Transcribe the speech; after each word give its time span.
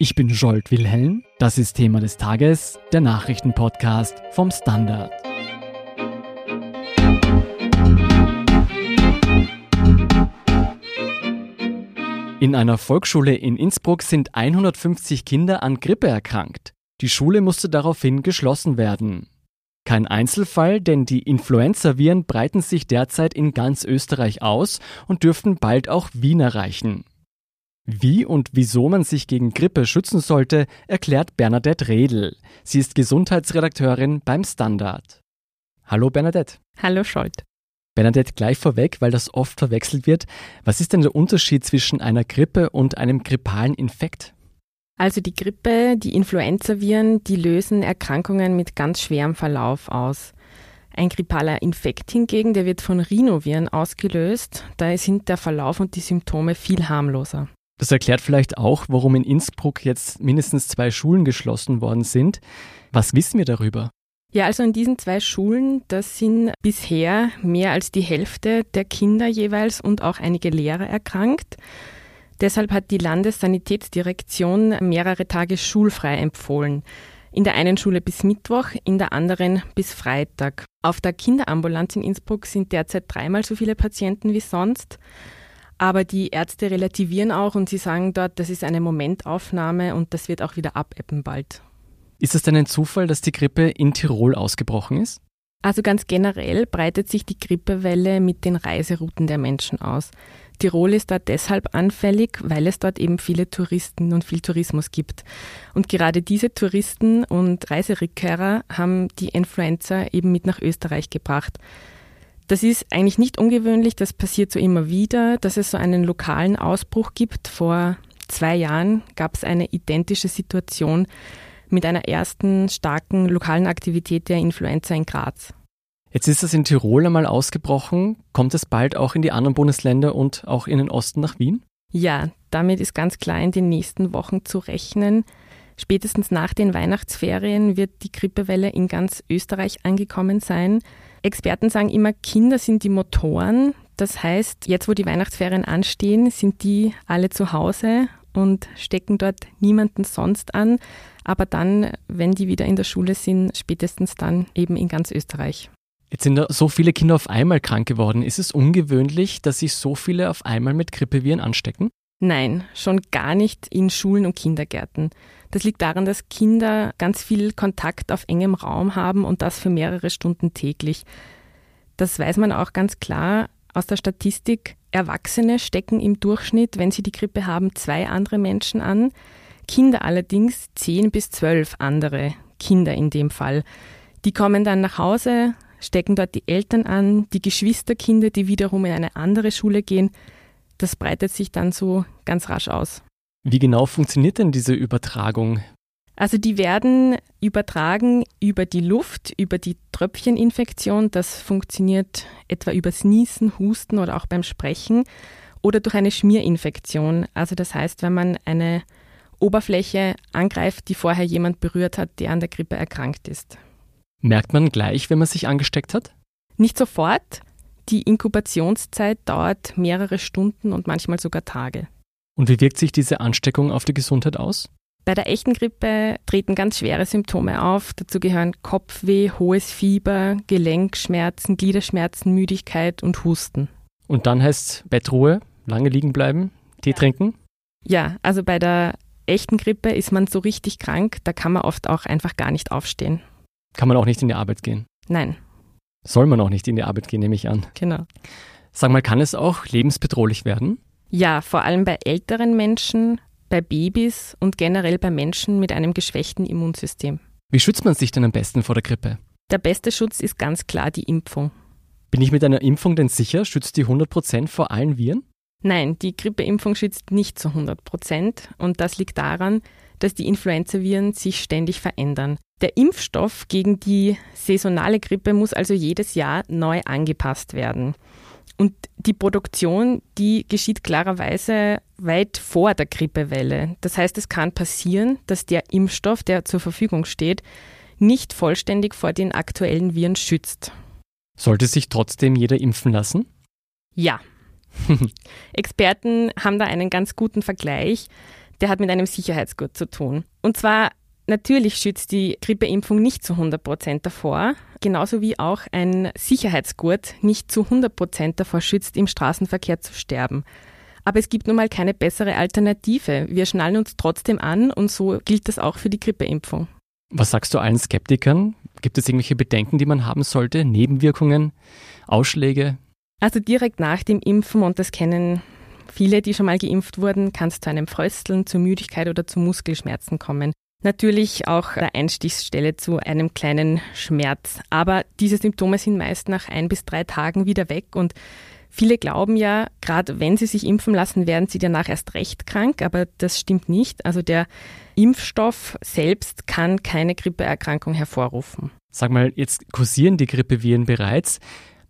Ich 0.00 0.14
bin 0.14 0.28
Jolt 0.28 0.70
Wilhelm. 0.70 1.24
Das 1.40 1.58
ist 1.58 1.74
Thema 1.74 1.98
des 1.98 2.16
Tages, 2.18 2.78
der 2.92 3.00
Nachrichtenpodcast 3.00 4.22
vom 4.30 4.52
Standard. 4.52 5.10
In 12.38 12.54
einer 12.54 12.78
Volksschule 12.78 13.34
in 13.34 13.56
Innsbruck 13.56 14.02
sind 14.04 14.36
150 14.36 15.24
Kinder 15.24 15.64
an 15.64 15.80
Grippe 15.80 16.06
erkrankt. 16.06 16.74
Die 17.00 17.08
Schule 17.08 17.40
musste 17.40 17.68
daraufhin 17.68 18.22
geschlossen 18.22 18.76
werden. 18.76 19.28
Kein 19.84 20.06
Einzelfall, 20.06 20.80
denn 20.80 21.06
die 21.06 21.22
Influenza-Viren 21.22 22.24
breiten 22.24 22.60
sich 22.60 22.86
derzeit 22.86 23.34
in 23.34 23.52
ganz 23.52 23.84
Österreich 23.84 24.42
aus 24.42 24.78
und 25.08 25.24
dürften 25.24 25.56
bald 25.56 25.88
auch 25.88 26.08
Wien 26.12 26.38
erreichen. 26.38 27.04
Wie 27.90 28.26
und 28.26 28.50
wieso 28.52 28.90
man 28.90 29.02
sich 29.02 29.26
gegen 29.26 29.54
Grippe 29.54 29.86
schützen 29.86 30.20
sollte, 30.20 30.66
erklärt 30.88 31.38
Bernadette 31.38 31.88
Redl. 31.88 32.36
Sie 32.62 32.80
ist 32.80 32.94
Gesundheitsredakteurin 32.94 34.20
beim 34.22 34.44
Standard. 34.44 35.22
Hallo 35.86 36.10
Bernadette. 36.10 36.56
Hallo 36.82 37.02
Scholt. 37.02 37.44
Bernadette, 37.94 38.34
gleich 38.36 38.58
vorweg, 38.58 38.98
weil 39.00 39.10
das 39.10 39.32
oft 39.32 39.58
verwechselt 39.58 40.06
wird. 40.06 40.26
Was 40.64 40.82
ist 40.82 40.92
denn 40.92 41.00
der 41.00 41.14
Unterschied 41.14 41.64
zwischen 41.64 42.02
einer 42.02 42.24
Grippe 42.24 42.68
und 42.68 42.98
einem 42.98 43.22
grippalen 43.22 43.72
Infekt? 43.72 44.34
Also 44.98 45.22
die 45.22 45.34
Grippe, 45.34 45.96
die 45.96 46.14
Influenzaviren, 46.14 47.24
die 47.24 47.36
lösen 47.36 47.82
Erkrankungen 47.82 48.54
mit 48.54 48.76
ganz 48.76 49.00
schwerem 49.00 49.34
Verlauf 49.34 49.88
aus. 49.88 50.34
Ein 50.94 51.08
grippaler 51.08 51.62
Infekt 51.62 52.10
hingegen, 52.10 52.52
der 52.52 52.66
wird 52.66 52.82
von 52.82 53.00
Rhinoviren 53.00 53.70
ausgelöst. 53.70 54.66
Da 54.76 54.94
sind 54.98 55.30
der 55.30 55.38
Verlauf 55.38 55.80
und 55.80 55.96
die 55.96 56.00
Symptome 56.00 56.54
viel 56.54 56.86
harmloser. 56.90 57.48
Das 57.78 57.92
erklärt 57.92 58.20
vielleicht 58.20 58.58
auch, 58.58 58.86
warum 58.88 59.14
in 59.14 59.24
Innsbruck 59.24 59.84
jetzt 59.84 60.20
mindestens 60.20 60.68
zwei 60.68 60.90
Schulen 60.90 61.24
geschlossen 61.24 61.80
worden 61.80 62.04
sind. 62.04 62.40
Was 62.92 63.14
wissen 63.14 63.38
wir 63.38 63.44
darüber? 63.44 63.90
Ja, 64.30 64.44
also 64.44 64.62
in 64.62 64.74
diesen 64.74 64.98
zwei 64.98 65.20
Schulen, 65.20 65.82
das 65.88 66.18
sind 66.18 66.52
bisher 66.60 67.30
mehr 67.40 67.70
als 67.70 67.90
die 67.90 68.02
Hälfte 68.02 68.64
der 68.74 68.84
Kinder 68.84 69.26
jeweils 69.26 69.80
und 69.80 70.02
auch 70.02 70.18
einige 70.18 70.50
Lehrer 70.50 70.86
erkrankt. 70.86 71.56
Deshalb 72.40 72.70
hat 72.70 72.90
die 72.90 72.98
Landessanitätsdirektion 72.98 74.76
mehrere 74.80 75.26
Tage 75.26 75.56
schulfrei 75.56 76.16
empfohlen. 76.16 76.82
In 77.32 77.44
der 77.44 77.54
einen 77.54 77.76
Schule 77.76 78.00
bis 78.00 78.22
Mittwoch, 78.22 78.68
in 78.84 78.98
der 78.98 79.12
anderen 79.12 79.62
bis 79.74 79.94
Freitag. 79.94 80.64
Auf 80.82 81.00
der 81.00 81.12
Kinderambulanz 81.12 81.96
in 81.96 82.02
Innsbruck 82.02 82.46
sind 82.46 82.72
derzeit 82.72 83.04
dreimal 83.08 83.44
so 83.44 83.56
viele 83.56 83.74
Patienten 83.74 84.32
wie 84.32 84.40
sonst. 84.40 84.98
Aber 85.78 86.04
die 86.04 86.28
Ärzte 86.28 86.70
relativieren 86.70 87.30
auch 87.30 87.54
und 87.54 87.68
sie 87.68 87.78
sagen 87.78 88.12
dort, 88.12 88.38
das 88.40 88.50
ist 88.50 88.64
eine 88.64 88.80
Momentaufnahme 88.80 89.94
und 89.94 90.12
das 90.12 90.28
wird 90.28 90.42
auch 90.42 90.56
wieder 90.56 90.76
abebben 90.76 91.22
bald. 91.22 91.62
Ist 92.18 92.34
es 92.34 92.42
denn 92.42 92.56
ein 92.56 92.66
Zufall, 92.66 93.06
dass 93.06 93.20
die 93.20 93.32
Grippe 93.32 93.68
in 93.68 93.94
Tirol 93.94 94.34
ausgebrochen 94.34 95.00
ist? 95.00 95.20
Also 95.62 95.82
ganz 95.82 96.06
generell 96.06 96.66
breitet 96.66 97.08
sich 97.08 97.24
die 97.24 97.38
Grippewelle 97.38 98.20
mit 98.20 98.44
den 98.44 98.56
Reiserouten 98.56 99.26
der 99.26 99.38
Menschen 99.38 99.80
aus. 99.80 100.10
Tirol 100.58 100.94
ist 100.94 101.10
dort 101.10 101.28
deshalb 101.28 101.74
anfällig, 101.74 102.38
weil 102.42 102.66
es 102.66 102.78
dort 102.78 102.98
eben 102.98 103.18
viele 103.18 103.50
Touristen 103.50 104.12
und 104.12 104.24
viel 104.24 104.40
Tourismus 104.40 104.90
gibt. 104.90 105.24
Und 105.74 105.88
gerade 105.88 106.22
diese 106.22 106.52
Touristen 106.52 107.24
und 107.24 107.70
Reiserückkehrer 107.70 108.64
haben 108.72 109.08
die 109.18 109.28
Influenza 109.28 110.06
eben 110.12 110.32
mit 110.32 110.46
nach 110.46 110.60
Österreich 110.60 111.10
gebracht. 111.10 111.58
Das 112.48 112.62
ist 112.62 112.86
eigentlich 112.90 113.18
nicht 113.18 113.38
ungewöhnlich, 113.38 113.94
das 113.94 114.14
passiert 114.14 114.50
so 114.50 114.58
immer 114.58 114.88
wieder, 114.88 115.36
dass 115.36 115.58
es 115.58 115.70
so 115.70 115.76
einen 115.76 116.02
lokalen 116.02 116.56
Ausbruch 116.56 117.12
gibt. 117.14 117.46
Vor 117.46 117.98
zwei 118.26 118.56
Jahren 118.56 119.02
gab 119.16 119.34
es 119.34 119.44
eine 119.44 119.66
identische 119.66 120.28
Situation 120.28 121.06
mit 121.68 121.84
einer 121.84 122.08
ersten 122.08 122.70
starken 122.70 123.28
lokalen 123.28 123.66
Aktivität 123.66 124.30
der 124.30 124.38
Influenza 124.38 124.94
in 124.94 125.04
Graz. 125.04 125.52
Jetzt 126.10 126.26
ist 126.26 126.42
es 126.42 126.54
in 126.54 126.64
Tirol 126.64 127.04
einmal 127.04 127.26
ausgebrochen. 127.26 128.16
Kommt 128.32 128.54
es 128.54 128.64
bald 128.64 128.96
auch 128.96 129.14
in 129.14 129.20
die 129.20 129.30
anderen 129.30 129.52
Bundesländer 129.52 130.14
und 130.14 130.48
auch 130.48 130.66
in 130.66 130.78
den 130.78 130.90
Osten 130.90 131.20
nach 131.20 131.38
Wien? 131.38 131.62
Ja, 131.92 132.30
damit 132.50 132.80
ist 132.80 132.94
ganz 132.94 133.18
klar 133.18 133.40
in 133.40 133.52
den 133.52 133.68
nächsten 133.68 134.14
Wochen 134.14 134.46
zu 134.46 134.58
rechnen. 134.58 135.24
Spätestens 135.80 136.30
nach 136.30 136.52
den 136.52 136.74
Weihnachtsferien 136.74 137.76
wird 137.76 138.02
die 138.02 138.12
Grippewelle 138.12 138.68
in 138.68 138.88
ganz 138.88 139.22
Österreich 139.30 139.78
angekommen 139.84 140.40
sein. 140.40 140.80
Experten 141.22 141.70
sagen 141.70 141.88
immer, 141.88 142.12
Kinder 142.12 142.58
sind 142.58 142.82
die 142.82 142.88
Motoren. 142.88 143.74
Das 143.96 144.22
heißt, 144.22 144.66
jetzt 144.66 144.88
wo 144.88 144.94
die 144.94 145.06
Weihnachtsferien 145.06 145.64
anstehen, 145.64 146.30
sind 146.30 146.62
die 146.64 146.94
alle 147.06 147.30
zu 147.30 147.52
Hause 147.52 148.08
und 148.34 148.68
stecken 148.76 149.18
dort 149.18 149.40
niemanden 149.60 150.04
sonst 150.04 150.54
an. 150.54 150.78
Aber 151.24 151.46
dann, 151.46 151.92
wenn 152.08 152.32
die 152.32 152.48
wieder 152.48 152.64
in 152.66 152.76
der 152.76 152.84
Schule 152.84 153.14
sind, 153.14 153.56
spätestens 153.56 154.14
dann 154.14 154.46
eben 154.54 154.76
in 154.76 154.88
ganz 154.88 155.10
Österreich. 155.10 155.70
Jetzt 156.10 156.24
sind 156.24 156.44
so 156.48 156.68
viele 156.68 156.92
Kinder 156.92 157.14
auf 157.14 157.28
einmal 157.28 157.60
krank 157.60 157.86
geworden. 157.86 158.22
Ist 158.22 158.38
es 158.38 158.50
ungewöhnlich, 158.50 159.42
dass 159.42 159.58
sich 159.60 159.74
so 159.74 159.94
viele 159.94 160.30
auf 160.30 160.44
einmal 160.44 160.74
mit 160.74 160.90
Grippeviren 160.90 161.40
anstecken? 161.40 161.90
Nein, 162.20 162.64
schon 162.74 163.00
gar 163.12 163.34
nicht 163.34 163.68
in 163.68 163.90
Schulen 163.90 164.26
und 164.26 164.34
Kindergärten. 164.34 165.10
Das 165.50 165.62
liegt 165.62 165.80
daran, 165.80 166.04
dass 166.04 166.28
Kinder 166.28 166.92
ganz 166.98 167.22
viel 167.22 167.52
Kontakt 167.52 168.10
auf 168.10 168.24
engem 168.26 168.54
Raum 168.54 168.96
haben 168.96 169.24
und 169.24 169.40
das 169.40 169.58
für 169.58 169.70
mehrere 169.70 170.10
Stunden 170.10 170.52
täglich. 170.52 171.04
Das 171.96 172.18
weiß 172.18 172.36
man 172.36 172.52
auch 172.52 172.72
ganz 172.72 172.98
klar 173.00 173.48
aus 173.72 173.86
der 173.86 173.96
Statistik. 173.96 174.76
Erwachsene 174.90 175.58
stecken 175.58 176.00
im 176.00 176.18
Durchschnitt, 176.18 176.76
wenn 176.76 176.90
sie 176.90 177.02
die 177.02 177.12
Grippe 177.12 177.46
haben, 177.46 177.74
zwei 177.74 178.08
andere 178.08 178.38
Menschen 178.38 178.80
an. 178.80 179.12
Kinder 179.68 180.02
allerdings 180.04 180.68
zehn 180.74 181.10
bis 181.10 181.30
zwölf 181.30 181.74
andere 181.78 182.34
Kinder 182.58 182.94
in 182.94 183.10
dem 183.10 183.30
Fall. 183.30 183.62
Die 184.24 184.32
kommen 184.32 184.64
dann 184.64 184.80
nach 184.80 184.98
Hause, 184.98 185.54
stecken 185.78 186.16
dort 186.16 186.34
die 186.34 186.42
Eltern 186.46 186.84
an, 186.84 187.28
die 187.32 187.42
Geschwisterkinder, 187.42 188.30
die 188.30 188.48
wiederum 188.48 188.84
in 188.86 188.92
eine 188.92 189.14
andere 189.14 189.52
Schule 189.52 189.82
gehen. 189.82 190.10
Das 190.78 190.96
breitet 190.96 191.32
sich 191.32 191.52
dann 191.52 191.72
so 191.72 192.04
ganz 192.24 192.48
rasch 192.48 192.68
aus. 192.68 193.02
Wie 193.44 193.58
genau 193.58 193.86
funktioniert 193.86 194.38
denn 194.38 194.52
diese 194.52 194.74
Übertragung? 194.74 195.60
Also 196.16 196.36
die 196.36 196.58
werden 196.58 197.16
übertragen 197.40 198.24
über 198.40 198.66
die 198.66 198.80
Luft, 198.80 199.32
über 199.36 199.58
die 199.58 199.76
Tröpfcheninfektion. 199.92 201.12
Das 201.12 201.40
funktioniert 201.40 202.26
etwa 202.48 202.72
übers 202.72 203.04
Niesen, 203.04 203.56
Husten 203.58 203.98
oder 203.98 204.16
auch 204.16 204.26
beim 204.26 204.42
Sprechen 204.42 205.04
oder 205.62 205.78
durch 205.80 205.94
eine 205.94 206.10
Schmierinfektion. 206.10 207.26
Also 207.34 207.54
das 207.54 207.74
heißt, 207.74 208.02
wenn 208.02 208.14
man 208.14 208.36
eine 208.44 208.82
Oberfläche 209.38 210.16
angreift, 210.32 210.88
die 210.88 210.94
vorher 210.94 211.24
jemand 211.24 211.60
berührt 211.60 211.98
hat, 211.98 212.10
der 212.18 212.30
an 212.30 212.40
der 212.40 212.48
Grippe 212.48 212.74
erkrankt 212.74 213.28
ist. 213.28 213.56
Merkt 214.20 214.52
man 214.52 214.70
gleich, 214.70 215.10
wenn 215.10 215.18
man 215.18 215.28
sich 215.28 215.46
angesteckt 215.46 215.94
hat? 215.94 216.14
Nicht 216.56 216.76
sofort. 216.76 217.40
Die 217.88 218.02
Inkubationszeit 218.02 219.18
dauert 219.24 219.78
mehrere 219.78 220.18
Stunden 220.18 220.72
und 220.72 220.86
manchmal 220.86 221.18
sogar 221.18 221.44
Tage. 221.44 221.88
Und 222.36 222.48
wie 222.48 222.60
wirkt 222.60 222.78
sich 222.78 222.92
diese 222.92 223.20
Ansteckung 223.20 223.72
auf 223.72 223.84
die 223.84 223.94
Gesundheit 223.94 224.36
aus? 224.36 224.68
Bei 225.04 225.14
der 225.14 225.28
echten 225.28 225.54
Grippe 225.54 226.16
treten 226.26 226.54
ganz 226.54 226.78
schwere 226.78 227.06
Symptome 227.06 227.62
auf. 227.62 227.94
Dazu 227.94 228.20
gehören 228.20 228.52
Kopfweh, 228.60 229.30
hohes 229.30 229.72
Fieber, 229.72 230.36
Gelenkschmerzen, 230.46 231.56
Gliederschmerzen, 231.56 232.34
Müdigkeit 232.34 233.02
und 233.02 233.24
Husten. 233.24 233.68
Und 234.06 234.26
dann 234.26 234.42
heißt 234.42 234.84
Bettruhe, 234.90 235.40
lange 235.64 235.88
liegen 235.88 236.12
bleiben, 236.12 236.50
Tee 236.82 236.90
ja. 236.90 236.96
trinken? 236.96 237.34
Ja, 237.86 238.16
also 238.22 238.42
bei 238.42 238.58
der 238.58 238.96
echten 239.24 239.56
Grippe 239.56 239.90
ist 239.90 240.12
man 240.12 240.26
so 240.26 240.40
richtig 240.40 240.78
krank, 240.78 241.18
da 241.24 241.32
kann 241.32 241.52
man 241.52 241.62
oft 241.62 241.88
auch 241.88 242.04
einfach 242.04 242.36
gar 242.36 242.50
nicht 242.50 242.70
aufstehen. 242.70 243.22
Kann 243.74 243.88
man 243.88 243.96
auch 243.96 244.06
nicht 244.06 244.20
in 244.20 244.28
die 244.28 244.34
Arbeit 244.34 244.62
gehen? 244.62 244.86
Nein. 245.08 245.36
Soll 246.08 246.24
man 246.24 246.40
auch 246.40 246.48
nicht 246.48 246.66
in 246.66 246.76
die 246.76 246.84
Arbeit 246.84 247.06
gehen, 247.06 247.20
nehme 247.20 247.34
ich 247.34 247.50
an. 247.50 247.66
Genau. 247.74 248.06
Sag 248.72 248.90
mal, 248.90 249.02
kann 249.02 249.20
es 249.20 249.34
auch 249.34 249.66
lebensbedrohlich 249.66 250.46
werden? 250.46 250.78
Ja, 251.10 251.42
vor 251.42 251.64
allem 251.64 251.84
bei 251.84 251.98
älteren 252.02 252.56
Menschen, 252.56 253.20
bei 253.50 253.60
Babys 253.60 254.34
und 254.40 254.56
generell 254.56 254.98
bei 254.98 255.10
Menschen 255.10 255.60
mit 255.60 255.70
einem 255.70 255.92
geschwächten 255.92 256.46
Immunsystem. 256.46 257.20
Wie 257.50 257.60
schützt 257.60 257.84
man 257.84 257.92
sich 257.92 258.10
denn 258.10 258.24
am 258.24 258.32
besten 258.32 258.62
vor 258.62 258.74
der 258.74 258.82
Grippe? 258.82 259.18
Der 259.50 259.58
beste 259.58 259.92
Schutz 259.92 260.20
ist 260.20 260.38
ganz 260.38 260.66
klar 260.66 260.90
die 260.90 261.02
Impfung. 261.02 261.50
Bin 262.10 262.22
ich 262.22 262.32
mit 262.32 262.42
einer 262.42 262.62
Impfung 262.62 262.96
denn 262.96 263.10
sicher? 263.10 263.44
Schützt 263.44 263.76
die 263.76 263.84
100% 263.84 264.48
vor 264.48 264.70
allen 264.70 264.96
Viren? 264.96 265.24
Nein, 265.62 265.98
die 265.98 266.16
Grippeimpfung 266.16 266.74
schützt 266.74 267.10
nicht 267.10 267.38
zu 267.38 267.48
100% 267.48 268.48
und 268.56 268.80
das 268.80 268.96
liegt 268.96 269.18
daran, 269.18 269.60
dass 269.98 270.14
die 270.14 270.26
Influenzaviren 270.26 271.12
sich 271.12 271.40
ständig 271.40 271.80
verändern. 271.80 272.38
Der 272.60 272.76
Impfstoff 272.76 273.46
gegen 273.48 273.78
die 273.78 274.16
saisonale 274.34 275.00
Grippe 275.00 275.32
muss 275.32 275.52
also 275.52 275.74
jedes 275.74 276.14
Jahr 276.14 276.42
neu 276.48 276.80
angepasst 276.84 277.54
werden. 277.54 277.94
Und 278.56 278.74
die 278.96 279.12
Produktion, 279.12 280.02
die 280.18 280.44
geschieht 280.48 280.82
klarerweise 280.82 281.80
weit 281.96 282.38
vor 282.38 282.74
der 282.74 282.86
Grippewelle. 282.86 283.76
Das 283.80 283.96
heißt, 283.96 284.18
es 284.18 284.28
kann 284.28 284.50
passieren, 284.50 285.18
dass 285.26 285.46
der 285.46 285.62
Impfstoff, 285.70 286.24
der 286.24 286.44
zur 286.44 286.58
Verfügung 286.58 287.04
steht, 287.04 287.42
nicht 287.98 288.32
vollständig 288.32 288.94
vor 288.94 289.12
den 289.12 289.30
aktuellen 289.30 289.94
Viren 289.94 290.16
schützt. 290.16 290.72
Sollte 291.38 291.68
sich 291.68 291.88
trotzdem 291.88 292.34
jeder 292.34 292.60
impfen 292.60 292.92
lassen? 292.92 293.26
Ja. 293.94 294.20
Experten 295.52 296.30
haben 296.38 296.58
da 296.58 296.64
einen 296.64 296.90
ganz 296.90 297.14
guten 297.14 297.42
Vergleich. 297.42 298.08
Der 298.60 298.68
hat 298.68 298.80
mit 298.80 298.90
einem 298.90 299.06
Sicherheitsgurt 299.06 299.76
zu 299.76 299.88
tun. 299.88 300.24
Und 300.42 300.56
zwar 300.56 300.90
Natürlich 301.28 301.76
schützt 301.76 302.10
die 302.10 302.38
Grippeimpfung 302.40 303.02
nicht 303.02 303.22
zu 303.22 303.34
100 303.34 303.62
Prozent 303.62 304.06
davor, 304.06 304.54
genauso 304.80 305.20
wie 305.20 305.38
auch 305.38 305.60
ein 305.72 306.10
Sicherheitsgurt 306.16 307.16
nicht 307.20 307.52
zu 307.52 307.64
100 307.64 307.94
Prozent 307.94 308.40
davor 308.40 308.62
schützt, 308.62 308.96
im 308.96 309.06
Straßenverkehr 309.06 309.78
zu 309.78 309.92
sterben. 309.92 310.44
Aber 311.04 311.18
es 311.18 311.28
gibt 311.28 311.46
nun 311.46 311.56
mal 311.56 311.68
keine 311.68 311.92
bessere 311.92 312.34
Alternative. 312.34 313.26
Wir 313.28 313.44
schnallen 313.44 313.76
uns 313.76 313.98
trotzdem 313.98 314.38
an 314.38 314.70
und 314.70 314.90
so 314.90 315.18
gilt 315.22 315.48
das 315.48 315.58
auch 315.58 315.76
für 315.76 315.90
die 315.90 316.00
Grippeimpfung. 316.00 316.66
Was 317.10 317.30
sagst 317.30 317.52
du 317.52 317.58
allen 317.58 317.78
Skeptikern? 317.78 318.54
Gibt 318.80 318.96
es 318.96 319.06
irgendwelche 319.06 319.36
Bedenken, 319.36 319.76
die 319.76 319.86
man 319.86 320.06
haben 320.06 320.22
sollte? 320.22 320.64
Nebenwirkungen? 320.64 321.52
Ausschläge? 322.06 322.78
Also 323.20 323.38
direkt 323.38 323.80
nach 323.80 324.02
dem 324.02 324.20
Impfen, 324.20 324.62
und 324.62 324.78
das 324.78 324.92
kennen 324.92 325.42
viele, 325.92 326.22
die 326.22 326.34
schon 326.34 326.46
mal 326.46 326.58
geimpft 326.58 326.98
wurden, 327.00 327.32
kann 327.32 327.48
es 327.48 327.60
zu 327.60 327.70
einem 327.70 327.86
Frösteln, 327.86 328.46
zu 328.46 328.58
Müdigkeit 328.58 329.08
oder 329.08 329.26
zu 329.26 329.40
Muskelschmerzen 329.40 330.18
kommen. 330.18 330.52
Natürlich 330.84 331.48
auch 331.48 331.74
der 331.74 331.94
Einstichsstelle 331.94 332.76
zu 332.76 332.98
einem 332.98 333.34
kleinen 333.34 333.80
Schmerz. 333.94 334.60
Aber 334.70 335.04
diese 335.18 335.36
Symptome 335.36 335.78
sind 335.78 335.98
meist 335.98 336.28
nach 336.28 336.48
ein 336.48 336.68
bis 336.68 336.84
drei 336.84 337.04
Tagen 337.04 337.46
wieder 337.46 337.68
weg 337.68 337.96
und 337.96 338.14
Viele 338.70 338.98
glauben 338.98 339.36
ja, 339.36 339.68
gerade 339.80 340.20
wenn 340.20 340.36
sie 340.36 340.46
sich 340.46 340.66
impfen 340.66 340.94
lassen, 340.94 341.26
werden 341.26 341.48
sie 341.48 341.58
danach 341.58 341.88
erst 341.88 342.14
recht 342.14 342.46
krank, 342.46 342.82
aber 342.82 343.06
das 343.18 343.40
stimmt 343.40 343.68
nicht. 343.68 344.04
Also 344.04 344.20
der 344.20 344.46
Impfstoff 344.94 345.78
selbst 345.82 346.46
kann 346.46 346.82
keine 346.82 347.14
Grippeerkrankung 347.14 347.94
hervorrufen. 347.94 348.70
Sag 348.90 349.10
mal, 349.10 349.32
jetzt 349.34 349.72
kursieren 349.72 350.16
die 350.16 350.26
Grippeviren 350.26 350.84
bereits. 350.84 351.40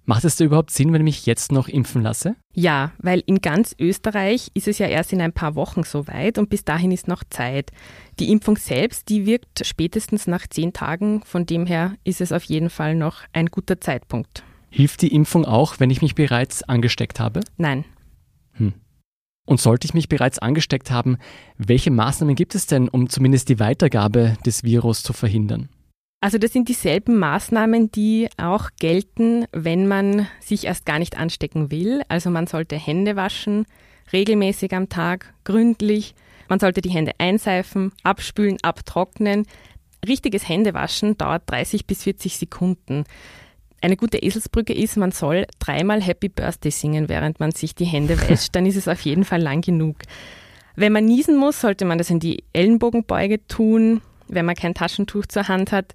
Macht 0.08 0.24
es 0.24 0.36
da 0.36 0.44
überhaupt 0.46 0.70
Sinn, 0.70 0.90
wenn 0.94 1.02
ich 1.02 1.16
mich 1.16 1.26
jetzt 1.26 1.52
noch 1.52 1.68
impfen 1.68 2.00
lasse? 2.00 2.34
Ja, 2.54 2.92
weil 2.96 3.22
in 3.26 3.42
ganz 3.42 3.76
Österreich 3.78 4.50
ist 4.54 4.66
es 4.66 4.78
ja 4.78 4.86
erst 4.86 5.12
in 5.12 5.20
ein 5.20 5.34
paar 5.34 5.54
Wochen 5.54 5.82
soweit 5.82 6.38
und 6.38 6.48
bis 6.48 6.64
dahin 6.64 6.92
ist 6.92 7.08
noch 7.08 7.24
Zeit. 7.28 7.72
Die 8.18 8.32
Impfung 8.32 8.56
selbst, 8.56 9.10
die 9.10 9.26
wirkt 9.26 9.66
spätestens 9.66 10.26
nach 10.26 10.46
zehn 10.46 10.72
Tagen. 10.72 11.22
Von 11.26 11.44
dem 11.44 11.66
her 11.66 11.92
ist 12.04 12.22
es 12.22 12.32
auf 12.32 12.44
jeden 12.44 12.70
Fall 12.70 12.94
noch 12.94 13.20
ein 13.34 13.48
guter 13.48 13.82
Zeitpunkt. 13.82 14.44
Hilft 14.70 15.02
die 15.02 15.14
Impfung 15.14 15.44
auch, 15.44 15.78
wenn 15.78 15.90
ich 15.90 16.00
mich 16.00 16.14
bereits 16.14 16.62
angesteckt 16.62 17.20
habe? 17.20 17.40
Nein. 17.58 17.84
Hm. 18.52 18.72
Und 19.44 19.60
sollte 19.60 19.84
ich 19.84 19.92
mich 19.92 20.08
bereits 20.08 20.38
angesteckt 20.38 20.90
haben, 20.90 21.18
welche 21.58 21.90
Maßnahmen 21.90 22.34
gibt 22.34 22.54
es 22.54 22.64
denn, 22.64 22.88
um 22.88 23.10
zumindest 23.10 23.50
die 23.50 23.60
Weitergabe 23.60 24.38
des 24.46 24.64
Virus 24.64 25.02
zu 25.02 25.12
verhindern? 25.12 25.68
Also 26.20 26.38
das 26.38 26.52
sind 26.52 26.68
dieselben 26.68 27.16
Maßnahmen, 27.16 27.92
die 27.92 28.28
auch 28.38 28.70
gelten, 28.80 29.46
wenn 29.52 29.86
man 29.86 30.26
sich 30.40 30.64
erst 30.64 30.84
gar 30.84 30.98
nicht 30.98 31.16
anstecken 31.16 31.70
will. 31.70 32.02
Also 32.08 32.28
man 32.30 32.48
sollte 32.48 32.76
Hände 32.76 33.14
waschen, 33.14 33.66
regelmäßig 34.12 34.74
am 34.74 34.88
Tag, 34.88 35.32
gründlich. 35.44 36.16
Man 36.48 36.58
sollte 36.58 36.80
die 36.80 36.90
Hände 36.90 37.12
einseifen, 37.18 37.92
abspülen, 38.02 38.58
abtrocknen. 38.62 39.46
Richtiges 40.06 40.48
Händewaschen 40.48 41.16
dauert 41.16 41.42
30 41.46 41.86
bis 41.86 42.02
40 42.02 42.36
Sekunden. 42.36 43.04
Eine 43.80 43.96
gute 43.96 44.18
Eselsbrücke 44.18 44.72
ist, 44.72 44.96
man 44.96 45.12
soll 45.12 45.46
dreimal 45.60 46.02
Happy 46.02 46.28
Birthday 46.28 46.72
singen, 46.72 47.08
während 47.08 47.38
man 47.38 47.52
sich 47.52 47.76
die 47.76 47.84
Hände 47.84 48.20
wäscht. 48.28 48.56
Dann 48.56 48.66
ist 48.66 48.76
es 48.76 48.88
auf 48.88 49.02
jeden 49.02 49.24
Fall 49.24 49.40
lang 49.40 49.60
genug. 49.60 49.98
Wenn 50.74 50.92
man 50.92 51.04
niesen 51.04 51.36
muss, 51.36 51.60
sollte 51.60 51.84
man 51.84 51.98
das 51.98 52.10
in 52.10 52.18
die 52.18 52.42
Ellenbogenbeuge 52.52 53.46
tun 53.46 54.00
wenn 54.28 54.46
man 54.46 54.54
kein 54.54 54.74
Taschentuch 54.74 55.26
zur 55.26 55.48
Hand 55.48 55.72
hat. 55.72 55.94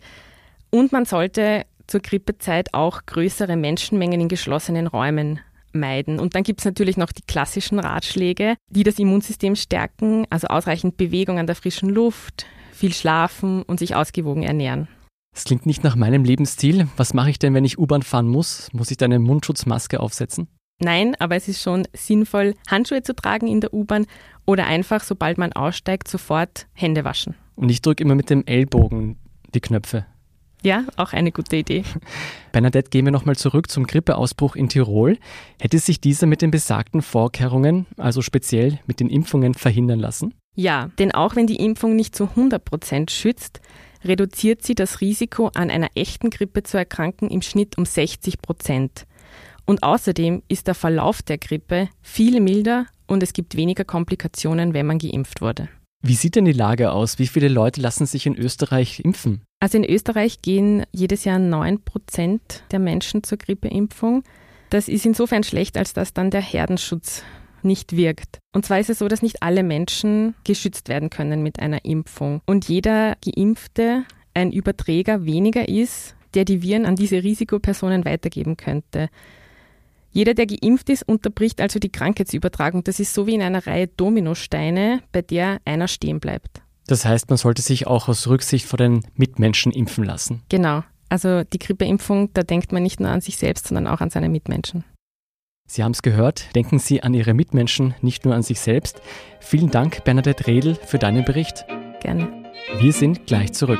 Und 0.69 0.91
man 0.91 1.05
sollte 1.05 1.65
zur 1.87 2.01
Grippezeit 2.01 2.73
auch 2.73 3.05
größere 3.05 3.55
Menschenmengen 3.55 4.21
in 4.21 4.27
geschlossenen 4.27 4.87
Räumen 4.87 5.39
meiden. 5.73 6.19
Und 6.19 6.35
dann 6.35 6.43
gibt 6.43 6.61
es 6.61 6.65
natürlich 6.65 6.97
noch 6.97 7.11
die 7.11 7.23
klassischen 7.23 7.79
Ratschläge, 7.79 8.55
die 8.69 8.83
das 8.83 8.99
Immunsystem 8.99 9.55
stärken, 9.55 10.25
also 10.29 10.47
ausreichend 10.47 10.97
Bewegung 10.97 11.39
an 11.39 11.47
der 11.47 11.55
frischen 11.55 11.89
Luft, 11.89 12.45
viel 12.71 12.93
schlafen 12.93 13.63
und 13.63 13.79
sich 13.79 13.95
ausgewogen 13.95 14.43
ernähren. 14.43 14.87
Das 15.33 15.45
klingt 15.45 15.65
nicht 15.65 15.83
nach 15.83 15.95
meinem 15.95 16.23
Lebensstil. 16.23 16.87
Was 16.95 17.13
mache 17.13 17.31
ich 17.31 17.39
denn, 17.39 17.55
wenn 17.55 17.65
ich 17.65 17.79
U-Bahn 17.79 18.03
fahren 18.03 18.27
muss? 18.27 18.69
Muss 18.71 18.91
ich 18.91 18.97
da 18.97 19.05
eine 19.05 19.19
Mundschutzmaske 19.19 19.99
aufsetzen? 19.99 20.47
Nein, 20.79 21.15
aber 21.19 21.35
es 21.35 21.47
ist 21.47 21.61
schon 21.61 21.87
sinnvoll, 21.93 22.55
Handschuhe 22.69 23.01
zu 23.03 23.15
tragen 23.15 23.47
in 23.47 23.61
der 23.61 23.73
U-Bahn 23.73 24.05
oder 24.45 24.65
einfach, 24.65 25.03
sobald 25.03 25.37
man 25.37 25.53
aussteigt, 25.53 26.07
sofort 26.07 26.67
Hände 26.73 27.03
waschen. 27.03 27.35
Und 27.55 27.69
ich 27.69 27.81
drücke 27.81 28.03
immer 28.03 28.15
mit 28.15 28.29
dem 28.29 28.45
Ellbogen 28.45 29.17
die 29.53 29.61
Knöpfe. 29.61 30.05
Ja, 30.63 30.85
auch 30.95 31.11
eine 31.11 31.31
gute 31.31 31.57
Idee. 31.57 31.83
Bernadette, 32.53 32.89
gehen 32.89 33.05
wir 33.05 33.11
nochmal 33.11 33.35
zurück 33.35 33.69
zum 33.69 33.85
Grippeausbruch 33.85 34.55
in 34.55 34.69
Tirol. 34.69 35.17
Hätte 35.59 35.77
sich 35.77 35.99
dieser 35.99 36.25
mit 36.25 36.41
den 36.41 36.51
besagten 36.51 37.01
Vorkehrungen, 37.01 37.85
also 37.97 38.21
speziell 38.21 38.79
mit 38.87 39.01
den 39.01 39.09
Impfungen, 39.09 39.53
verhindern 39.55 39.99
lassen? 39.99 40.33
Ja, 40.55 40.89
denn 40.99 41.11
auch 41.11 41.35
wenn 41.35 41.47
die 41.47 41.57
Impfung 41.57 41.95
nicht 41.95 42.15
zu 42.15 42.29
100 42.29 42.63
Prozent 42.63 43.11
schützt, 43.11 43.59
reduziert 44.05 44.63
sie 44.63 44.75
das 44.75 45.01
Risiko, 45.01 45.49
an 45.53 45.69
einer 45.69 45.89
echten 45.95 46.29
Grippe 46.29 46.63
zu 46.63 46.77
erkranken, 46.77 47.29
im 47.29 47.41
Schnitt 47.41 47.77
um 47.77 47.85
60 47.85 48.41
Prozent. 48.41 49.05
Und 49.65 49.83
außerdem 49.83 50.43
ist 50.47 50.67
der 50.67 50.75
Verlauf 50.75 51.21
der 51.21 51.37
Grippe 51.37 51.89
viel 52.01 52.39
milder 52.39 52.85
und 53.07 53.23
es 53.23 53.33
gibt 53.33 53.55
weniger 53.55 53.83
Komplikationen, 53.83 54.73
wenn 54.73 54.85
man 54.85 54.99
geimpft 54.99 55.41
wurde. 55.41 55.69
Wie 56.05 56.15
sieht 56.15 56.35
denn 56.35 56.43
die 56.43 56.51
Lage 56.51 56.91
aus? 56.91 57.17
Wie 57.17 57.27
viele 57.27 57.47
Leute 57.47 57.79
lassen 57.79 58.05
sich 58.05 58.25
in 58.25 58.35
Österreich 58.35 58.99
impfen? 58.99 59.41
Also 59.61 59.77
in 59.77 59.85
Österreich 59.85 60.41
gehen 60.41 60.83
jedes 60.91 61.23
Jahr 61.23 61.39
9 61.39 61.79
Prozent 61.85 62.63
der 62.71 62.79
Menschen 62.79 63.23
zur 63.23 63.37
Grippeimpfung. 63.37 64.23
Das 64.69 64.89
ist 64.89 65.05
insofern 65.05 65.43
schlecht, 65.43 65.77
als 65.77 65.93
dass 65.93 66.13
dann 66.13 66.29
der 66.29 66.41
Herdenschutz 66.41 67.23
nicht 67.61 67.95
wirkt. 67.95 68.39
Und 68.53 68.65
zwar 68.65 68.81
ist 68.81 68.89
es 68.89 68.99
so, 68.99 69.07
dass 69.07 69.21
nicht 69.21 69.41
alle 69.41 69.63
Menschen 69.63 70.35
geschützt 70.43 70.89
werden 70.89 71.09
können 71.09 71.41
mit 71.41 71.59
einer 71.59 71.85
Impfung. 71.85 72.41
Und 72.45 72.67
jeder 72.67 73.15
Geimpfte 73.23 74.03
ein 74.33 74.51
Überträger 74.51 75.23
weniger 75.23 75.69
ist, 75.69 76.17
der 76.33 76.43
die 76.43 76.61
Viren 76.61 76.85
an 76.85 76.97
diese 76.97 77.23
Risikopersonen 77.23 78.03
weitergeben 78.03 78.57
könnte. 78.57 79.07
Jeder, 80.13 80.35
der 80.35 80.45
geimpft 80.45 80.89
ist, 80.89 81.07
unterbricht 81.07 81.59
also 81.59 81.79
die 81.79 81.91
Krankheitsübertragung. 81.91 82.83
Das 82.83 82.99
ist 82.99 83.13
so 83.15 83.25
wie 83.25 83.33
in 83.33 83.41
einer 83.41 83.65
Reihe 83.65 83.87
Dominosteine, 83.87 85.01
bei 85.11 85.23
der 85.23 85.59
einer 85.65 85.87
stehen 85.87 86.19
bleibt. 86.19 86.61
Das 86.85 87.03
heißt, 87.03 87.29
man 87.29 87.37
sollte 87.37 87.61
sich 87.61 87.87
auch 87.87 88.07
aus 88.07 88.27
Rücksicht 88.27 88.67
vor 88.67 88.77
den 88.77 89.03
Mitmenschen 89.15 89.71
impfen 89.71 90.03
lassen. 90.03 90.43
Genau. 90.49 90.83
Also 91.09 91.43
die 91.43 91.59
Grippeimpfung, 91.59 92.31
da 92.33 92.43
denkt 92.43 92.71
man 92.71 92.83
nicht 92.83 92.99
nur 92.99 93.09
an 93.09 93.21
sich 93.21 93.37
selbst, 93.37 93.67
sondern 93.67 93.87
auch 93.87 94.01
an 94.01 94.09
seine 94.11 94.29
Mitmenschen. 94.29 94.83
Sie 95.67 95.83
haben 95.83 95.93
es 95.93 96.01
gehört, 96.01 96.55
denken 96.55 96.77
Sie 96.77 97.01
an 97.01 97.13
Ihre 97.13 97.33
Mitmenschen, 97.33 97.95
nicht 98.01 98.25
nur 98.25 98.35
an 98.35 98.43
sich 98.43 98.59
selbst. 98.59 99.01
Vielen 99.39 99.71
Dank, 99.71 100.03
Bernadette 100.03 100.45
Redl, 100.45 100.75
für 100.75 100.99
deinen 100.99 101.25
Bericht. 101.25 101.65
Gerne. 102.01 102.27
Wir 102.79 102.93
sind 102.93 103.25
gleich 103.25 103.53
zurück. 103.53 103.79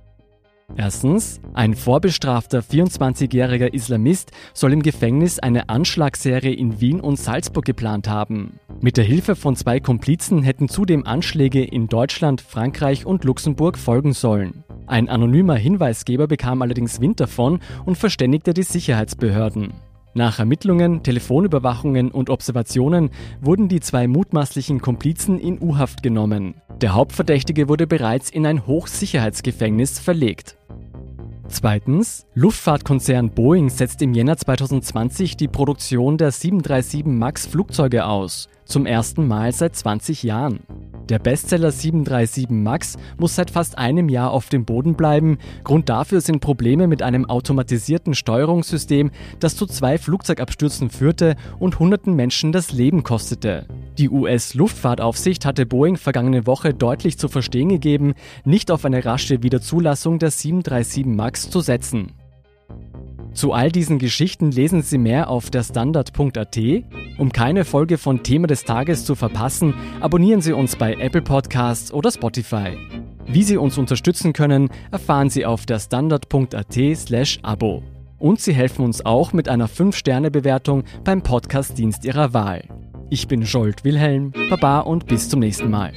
Erstens, 0.77 1.41
ein 1.53 1.75
vorbestrafter 1.75 2.59
24-jähriger 2.59 3.73
Islamist 3.73 4.31
soll 4.53 4.73
im 4.73 4.81
Gefängnis 4.81 5.39
eine 5.39 5.69
Anschlagsserie 5.69 6.53
in 6.53 6.79
Wien 6.79 7.01
und 7.01 7.17
Salzburg 7.17 7.65
geplant 7.65 8.07
haben. 8.07 8.59
Mit 8.79 8.97
der 8.97 9.03
Hilfe 9.03 9.35
von 9.35 9.55
zwei 9.55 9.79
Komplizen 9.79 10.43
hätten 10.43 10.69
zudem 10.69 11.05
Anschläge 11.05 11.63
in 11.63 11.87
Deutschland, 11.87 12.41
Frankreich 12.41 13.05
und 13.05 13.23
Luxemburg 13.25 13.77
folgen 13.77 14.13
sollen. 14.13 14.63
Ein 14.87 15.09
anonymer 15.09 15.55
Hinweisgeber 15.55 16.27
bekam 16.27 16.61
allerdings 16.61 16.99
Wind 16.99 17.19
davon 17.19 17.59
und 17.85 17.97
verständigte 17.97 18.53
die 18.53 18.63
Sicherheitsbehörden. 18.63 19.73
Nach 20.13 20.39
Ermittlungen, 20.39 21.03
Telefonüberwachungen 21.03 22.11
und 22.11 22.29
Observationen 22.29 23.11
wurden 23.39 23.69
die 23.69 23.79
zwei 23.79 24.07
mutmaßlichen 24.07 24.81
Komplizen 24.81 25.39
in 25.39 25.61
U-Haft 25.61 26.03
genommen. 26.03 26.55
Der 26.81 26.93
Hauptverdächtige 26.93 27.69
wurde 27.69 27.87
bereits 27.87 28.29
in 28.29 28.45
ein 28.45 28.67
Hochsicherheitsgefängnis 28.67 29.99
verlegt. 29.99 30.57
Zweitens, 31.51 32.25
Luftfahrtkonzern 32.33 33.29
Boeing 33.31 33.69
setzt 33.69 34.01
im 34.01 34.13
Jänner 34.13 34.37
2020 34.37 35.35
die 35.35 35.49
Produktion 35.49 36.17
der 36.17 36.31
737 36.31 37.05
MAX 37.05 37.45
Flugzeuge 37.45 38.05
aus, 38.05 38.47
zum 38.63 38.85
ersten 38.85 39.27
Mal 39.27 39.51
seit 39.51 39.75
20 39.75 40.23
Jahren. 40.23 40.61
Der 41.09 41.19
Bestseller 41.19 41.71
737 41.71 42.49
MAX 42.49 42.97
muss 43.17 43.35
seit 43.35 43.51
fast 43.51 43.77
einem 43.77 44.07
Jahr 44.07 44.31
auf 44.31 44.47
dem 44.47 44.63
Boden 44.63 44.95
bleiben. 44.95 45.39
Grund 45.65 45.89
dafür 45.89 46.21
sind 46.21 46.39
Probleme 46.39 46.87
mit 46.87 47.03
einem 47.03 47.25
automatisierten 47.25 48.15
Steuerungssystem, 48.15 49.11
das 49.39 49.57
zu 49.57 49.65
zwei 49.65 49.97
Flugzeugabstürzen 49.97 50.89
führte 50.89 51.35
und 51.59 51.79
hunderten 51.79 52.15
Menschen 52.15 52.53
das 52.53 52.71
Leben 52.71 53.03
kostete. 53.03 53.67
Die 53.97 54.09
US-Luftfahrtaufsicht 54.09 55.45
hatte 55.45 55.65
Boeing 55.65 55.97
vergangene 55.97 56.47
Woche 56.47 56.73
deutlich 56.73 57.17
zu 57.17 57.27
verstehen 57.27 57.69
gegeben, 57.69 58.13
nicht 58.45 58.71
auf 58.71 58.85
eine 58.85 59.03
rasche 59.03 59.43
Wiederzulassung 59.43 60.17
der 60.17 60.31
737 60.31 61.05
MAX 61.05 61.49
zu 61.49 61.59
setzen. 61.59 62.13
Zu 63.33 63.53
all 63.53 63.71
diesen 63.71 63.97
Geschichten 63.97 64.51
lesen 64.51 64.81
Sie 64.81 64.97
mehr 64.97 65.29
auf 65.29 65.49
der 65.49 65.63
Standard.at. 65.63 66.57
Um 67.17 67.31
keine 67.31 67.63
Folge 67.63 67.97
von 67.97 68.23
Thema 68.23 68.47
des 68.47 68.65
Tages 68.65 69.05
zu 69.05 69.15
verpassen, 69.15 69.73
abonnieren 70.01 70.41
Sie 70.41 70.53
uns 70.53 70.75
bei 70.75 70.95
Apple 70.95 71.21
Podcasts 71.21 71.93
oder 71.93 72.11
Spotify. 72.11 72.77
Wie 73.27 73.43
Sie 73.43 73.55
uns 73.55 73.77
unterstützen 73.77 74.33
können, 74.33 74.69
erfahren 74.91 75.29
Sie 75.29 75.45
auf 75.45 75.65
der 75.65 75.79
Standard.at/slash 75.79 77.39
Abo. 77.43 77.83
Und 78.19 78.41
Sie 78.41 78.53
helfen 78.53 78.83
uns 78.83 79.05
auch 79.05 79.31
mit 79.31 79.47
einer 79.47 79.69
5-Sterne-Bewertung 79.69 80.83
beim 81.03 81.23
Podcast-Dienst 81.23 82.03
Ihrer 82.03 82.33
Wahl. 82.33 82.80
Ich 83.13 83.27
bin 83.27 83.45
Scholt 83.45 83.83
Wilhelm, 83.83 84.31
Baba 84.49 84.79
und 84.79 85.05
bis 85.05 85.27
zum 85.27 85.41
nächsten 85.41 85.69
Mal. 85.69 85.91